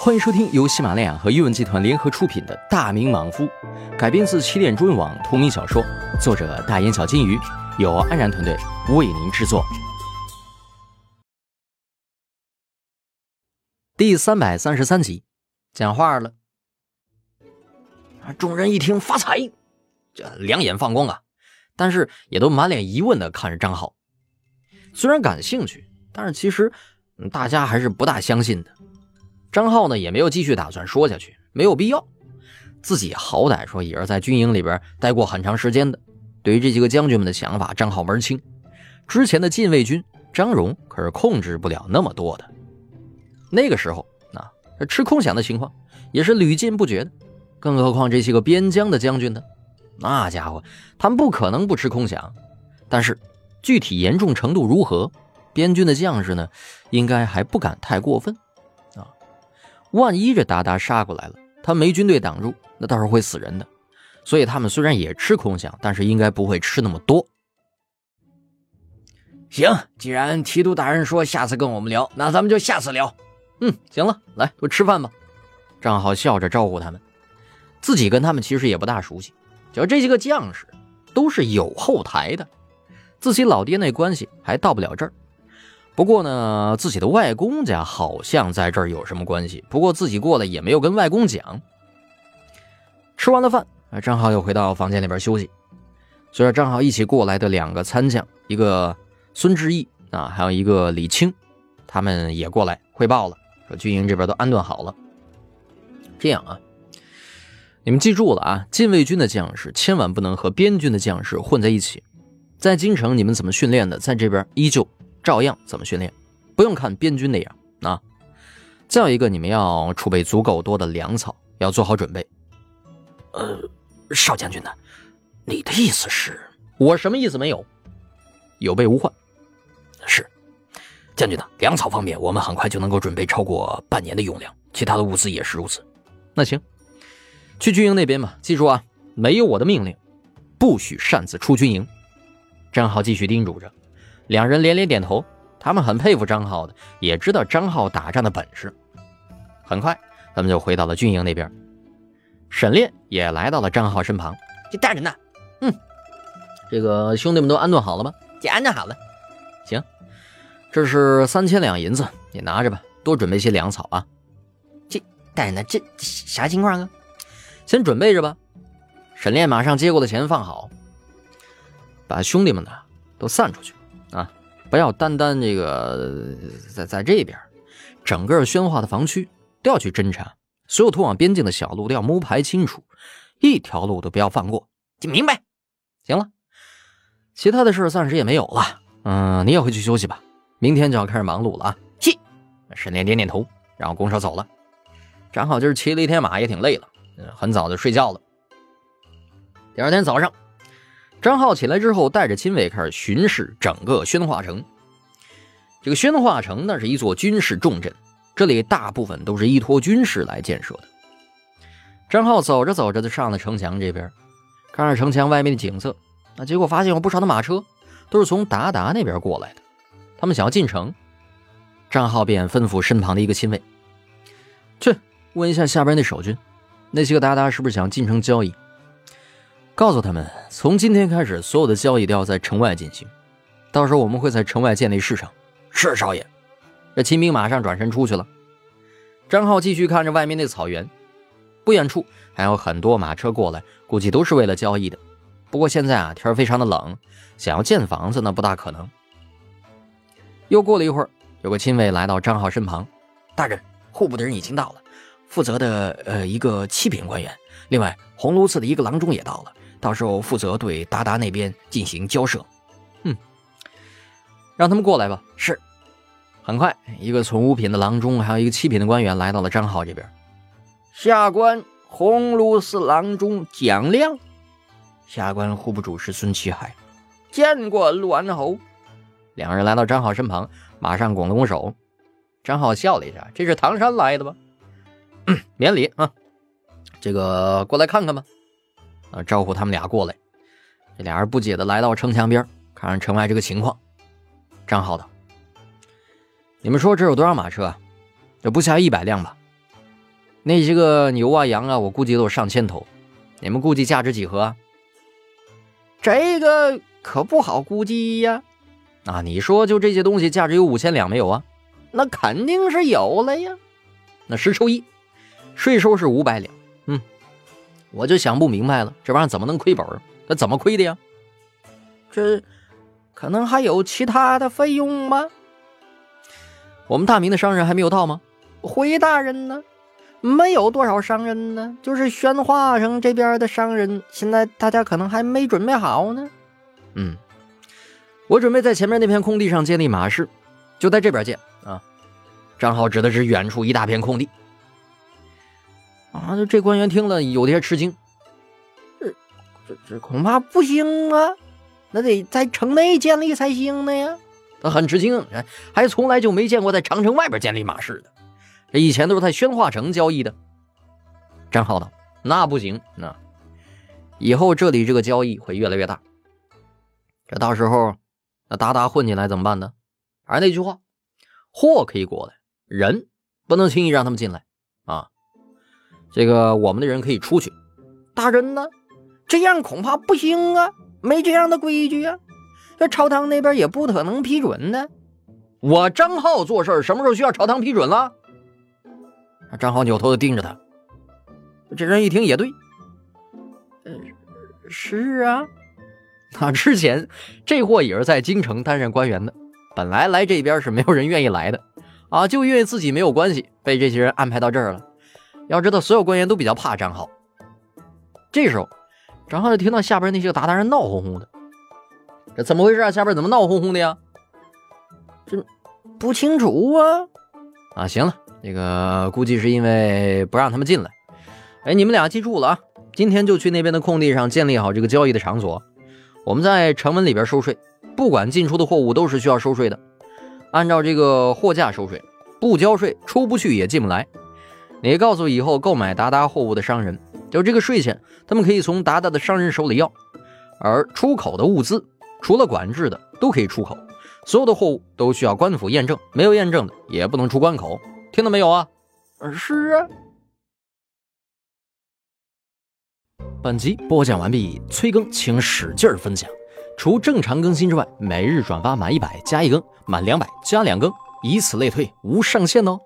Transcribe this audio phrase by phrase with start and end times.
[0.00, 3.44] 欢迎收听由喜马拉雅和阅文集团联合出品的《大明莽夫》，
[3.98, 5.84] 改编自起点中文网同名小说，
[6.20, 7.36] 作者大眼小金鱼，
[7.80, 8.56] 由安然团队
[8.90, 9.64] 为您制作。
[13.96, 15.24] 第三百三十三集，
[15.72, 16.32] 讲话了。
[18.38, 19.50] 众人一听发财，
[20.14, 21.22] 这两眼放光啊，
[21.74, 23.96] 但是也都满脸疑问的看着张浩。
[24.94, 26.72] 虽然感兴趣，但是其实
[27.32, 28.77] 大家还是不大相信的。
[29.50, 32.06] 张浩呢也没有继续打算说下去，没有必要。
[32.82, 35.98] 自己好歹说也是在军营里边待过很长时间的，
[36.42, 38.40] 对于这几个将军们的想法，张浩门清。
[39.06, 42.44] 之前的禁卫军张荣可是控制不了那么多的。
[43.50, 44.50] 那个时候啊，
[44.88, 45.72] 吃空饷的情况
[46.12, 47.10] 也是屡禁不绝的。
[47.58, 49.42] 更何况这些个边疆的将军呢？
[49.98, 50.62] 那家伙
[50.98, 52.30] 他们不可能不吃空饷。
[52.88, 53.18] 但是
[53.60, 55.10] 具体严重程度如何，
[55.52, 56.48] 边军的将士呢，
[56.90, 58.36] 应该还不敢太过分。
[59.92, 63.66] 万一这鞑靼杀过来了，他没军队挡住，那到时候会死人的。
[64.24, 67.26] 所以他们虽然也吃空饷，但是应该不会吃那么多。
[69.48, 73.14] 行，既然提督大人说下次跟我们聊，那咱们就下次聊。
[73.60, 75.10] 嗯，行了，来，都吃饭吧。
[75.80, 77.00] 张浩笑着招呼他们，
[77.80, 79.32] 自己跟他们其实也不大熟悉，
[79.72, 80.66] 就这些个将士
[81.14, 82.46] 都是有后台的，
[83.18, 85.12] 自己老爹那关系还到不了这儿。
[85.98, 89.64] 不过呢，自己的外公家好像在这儿有什么关系。
[89.68, 91.60] 不过自己过来也没有跟外公讲。
[93.16, 93.66] 吃完了饭，
[94.00, 95.50] 张浩又回到房间里边休息。
[96.30, 98.96] 随着张浩一起过来的两个参将，一个
[99.34, 101.34] 孙志毅啊，还有一个李清，
[101.84, 104.94] 他们也过来汇报了，说军营这边都安顿好了。
[106.16, 106.60] 这样啊，
[107.82, 112.04] 你们记住了啊，禁卫军的将士千万不能和边军的将士混在一起。
[112.56, 114.86] 在京城你们怎么训练的，在这边依旧。
[115.28, 116.10] 照样怎么训练，
[116.56, 118.00] 不用看边军那样啊。
[118.88, 122.26] 再有一个，你们要储备足够多的粮草，要做好准备。
[123.34, 123.60] 呃，
[124.12, 124.70] 少将军呢？
[125.44, 126.40] 你的意思是？
[126.78, 127.62] 我什么意思没有？
[128.58, 129.12] 有备无患。
[130.06, 130.26] 是，
[131.14, 131.44] 将军呢？
[131.58, 135.86] 粮草方面，我们很快就能够准备超过半年的用量，其他的物资也是如此。
[136.32, 136.58] 那行，
[137.60, 138.38] 去军营那边吧。
[138.40, 138.82] 记住啊，
[139.14, 139.94] 没有我的命令，
[140.58, 141.86] 不许擅自出军营。
[142.72, 143.70] 张浩继续叮嘱着。
[144.28, 145.24] 两人连连点头，
[145.58, 148.72] 他们很佩服张浩的，也知道张浩打仗的本事。
[149.64, 149.98] 很快，
[150.34, 151.50] 他们就回到了军营那边。
[152.48, 154.34] 沈炼也来到了张浩身旁。
[154.70, 155.12] 这大人呢？
[155.60, 155.74] 嗯，
[156.70, 158.12] 这个兄弟们都安顿好了吗？
[158.40, 158.96] 这安顿好了。
[159.66, 159.82] 行，
[160.70, 164.06] 这是三千两银子，你拿着吧，多准备些粮草啊。
[164.88, 165.02] 这
[165.34, 165.62] 大人呢？
[165.64, 166.88] 这啥情况啊？
[167.66, 168.36] 先准备着吧。
[169.14, 170.70] 沈炼马上接过了钱，放好，
[172.06, 172.70] 把兄弟们呢
[173.18, 173.74] 都散出去。
[174.70, 176.36] 不要单单这个
[176.74, 177.38] 在在这边，
[178.04, 179.28] 整个宣化的防区
[179.62, 180.34] 都要去侦查，
[180.66, 182.82] 所有通往边境的小路都要摸排清楚，
[183.40, 184.68] 一条路都不要放过。
[185.02, 185.42] 明白？
[186.04, 186.28] 行了，
[187.34, 188.80] 其他的事暂时也没有了。
[189.04, 190.20] 嗯，你也回去休息吧，
[190.58, 191.76] 明天就要开始忙碌了啊。
[191.98, 192.18] 去。
[192.74, 193.46] 沈炼点点头，
[193.78, 194.46] 然后拱手走了。
[195.32, 196.88] 正好今儿骑了一天马，也挺累了，
[197.34, 198.20] 很早就睡觉了。
[199.74, 200.30] 第二天早上。
[201.20, 204.64] 张浩起来之后，带着亲卫开始巡视整个宣化城。
[205.82, 207.92] 这个宣化城那是一座军事重镇，
[208.36, 210.84] 这里大部分都是依托军事来建设的。
[212.08, 214.10] 张浩走着走着就上了城墙这边，
[214.72, 215.94] 看着城墙外面的景色，
[216.36, 217.64] 那结果发现有不少的马车
[218.10, 219.60] 都是从鞑靼那边过来的，
[220.18, 220.94] 他们想要进城。
[221.90, 223.62] 张浩便吩咐身旁的一个亲卫
[224.78, 224.94] 去
[225.32, 226.36] 问一下下边那守军，
[226.90, 228.52] 那些个鞑靼是不是想进城交易。
[229.78, 233.06] 告诉他们，从今天开始，所有的交易都要在城外进行。
[233.70, 235.30] 到时候我们会在城外建立市场。
[235.70, 236.26] 是少爷。
[236.96, 238.26] 这秦兵马上转身出去了。
[239.28, 240.90] 张浩继续看着外面那草原，
[241.62, 244.98] 不远处还有很多马车过来，估计都是为了交易的。
[245.48, 246.96] 不过现在啊，天非常的冷，
[247.36, 248.90] 想要建房子那不大可能。
[250.48, 251.08] 又过了一会儿，
[251.42, 252.84] 有个亲卫来到张浩身旁
[253.36, 253.62] ：“大人，
[253.92, 254.82] 户部的人已经到了，
[255.28, 257.32] 负责的呃一个七品官员，
[257.68, 262.44] 另外红炉寺的一个郎中也到了。”到时候负责对达达那边进行交涉，
[263.02, 263.16] 嗯，
[264.56, 265.22] 让他们过来吧。
[265.36, 265.58] 是。
[266.42, 270.10] 很快，一个从五品的郎中，还有一个七品的官员来到了张浩这边。
[270.94, 274.18] 下官鸿胪寺郎中蒋亮，
[275.06, 276.74] 下官户部主事孙启海，
[277.30, 278.56] 见过陆安侯。
[279.34, 280.48] 两人来到张浩身旁，
[280.78, 281.74] 马上拱了拱手。
[282.42, 284.34] 张浩笑了一下：“这是唐山来的吧？
[285.58, 286.10] 免礼啊，
[286.98, 288.24] 这个过来看看吧。”
[289.10, 289.22] 啊！
[289.22, 290.14] 招呼他们俩过来。
[290.96, 293.78] 这俩人不解的来到城墙边，看看城外这个情况。
[294.66, 295.08] 张浩道
[296.60, 297.74] ：“你们说这有多少马车？
[298.42, 299.36] 这不下一百辆吧？”
[300.42, 302.86] 那些个牛啊羊啊，我估计都有上千头。
[303.40, 304.54] 你们估计价值几何？
[306.00, 308.42] 这个可不好估计呀。
[309.04, 311.42] 啊，你说就这些东西价值有五千两没有啊？
[311.90, 313.56] 那肯定是有了呀。
[314.26, 314.84] 那十抽一，
[315.54, 316.52] 税收是五百两。
[316.84, 317.00] 嗯，
[317.98, 319.84] 我就想不明白了，这玩意儿怎么能亏本？
[320.28, 320.96] 那怎么亏的呀？
[322.12, 322.40] 这
[323.12, 325.26] 可能还有其他的费用吗？
[326.86, 328.20] 我们大明的商人还没有到吗？
[328.60, 329.64] 回大人呢？
[330.20, 336.30] 没有多少商人呢，就是宣化城这边的商人，现在大家可能还没准备好呢。
[336.94, 337.16] 嗯，
[338.28, 340.28] 我准备在前面那片空地上建立马市，
[340.78, 341.82] 就在这边建啊。
[342.60, 344.28] 张浩指的是远处一大片空地。
[346.12, 347.94] 啊，这官员听了有些吃惊，
[348.98, 349.10] 这
[349.66, 351.34] 这这恐怕不行啊，
[351.90, 354.18] 那得在城内建立才行呢呀。
[354.60, 355.24] 他很吃惊，
[355.72, 358.10] 还从来就没见过在长城外边建立马市的。
[358.72, 360.34] 这以前都是在宣化城交易的。
[361.50, 363.14] 张浩道：“那不行，那
[364.18, 366.00] 以后这里这个交易会越来越大。
[367.28, 367.94] 这到时候
[368.48, 369.72] 那达达混进来怎么办呢？
[370.24, 370.80] 还是那句话，
[371.50, 372.34] 货可以过来，
[372.66, 373.06] 人
[373.46, 374.44] 不能轻易让他们进来。
[376.12, 377.52] 这个我们的人可以出去。
[378.14, 378.66] 大人呢？
[379.26, 380.70] 这样恐怕不行啊，
[381.00, 382.16] 没这样的规矩啊。
[382.78, 384.88] 这朝堂那边也不可能批准的。
[385.60, 388.12] 我张浩做事什么时候需要朝堂批准了？”
[389.58, 390.58] 张浩扭头盯着他，
[391.76, 392.52] 这人一听也对，
[393.84, 393.98] 嗯，
[394.68, 395.42] 是啊，
[396.38, 397.08] 那之前
[397.46, 399.32] 这货也是在京城担任官员的，
[399.74, 401.62] 本来来这边是没有人愿意来的，
[402.10, 404.86] 啊，就因为自己没有关系，被这些人安排到这儿了。
[405.48, 407.08] 要知道，所有官员都比较怕张浩。
[408.30, 408.68] 这时候，
[409.28, 411.28] 张浩就听到下边那些个鞑靼人闹哄哄的，
[412.36, 412.90] 这怎么回事啊？
[412.90, 413.96] 下边怎么闹哄哄的呀？
[415.26, 415.44] 这
[415.98, 417.08] 不清楚啊。
[417.74, 418.14] 啊，行了。
[418.42, 420.90] 那个估计是因为不让他们进来。
[421.64, 422.58] 哎，你们俩记住了啊！
[422.94, 425.62] 今天就去那边的空地上建立好这个交易的场所。
[426.24, 427.58] 我们在城门里边收税，
[427.96, 429.78] 不管进出的货物都是需要收税的，
[430.52, 432.02] 按照这个货价收税，
[432.40, 434.06] 不交税出不去也进不来。
[434.80, 436.98] 你告诉以后购买达达货物的商人，
[437.30, 439.92] 就这个税钱，他们可以从达达的商人手里要。
[440.60, 441.84] 而出口的物资，
[442.22, 443.76] 除了管制的都可以出口，
[444.24, 447.78] 所有的货物都需要官府验证，没有验证的也不能出关口。
[448.12, 448.66] 听到没有啊？
[449.34, 449.86] 是啊。
[453.42, 456.28] 本集播讲完毕，催更请使劲分享。
[456.76, 460.92] 除正常更新之外，每日转发满一百加一更，满两百加两更，
[461.22, 462.78] 以此类推，无上限哦。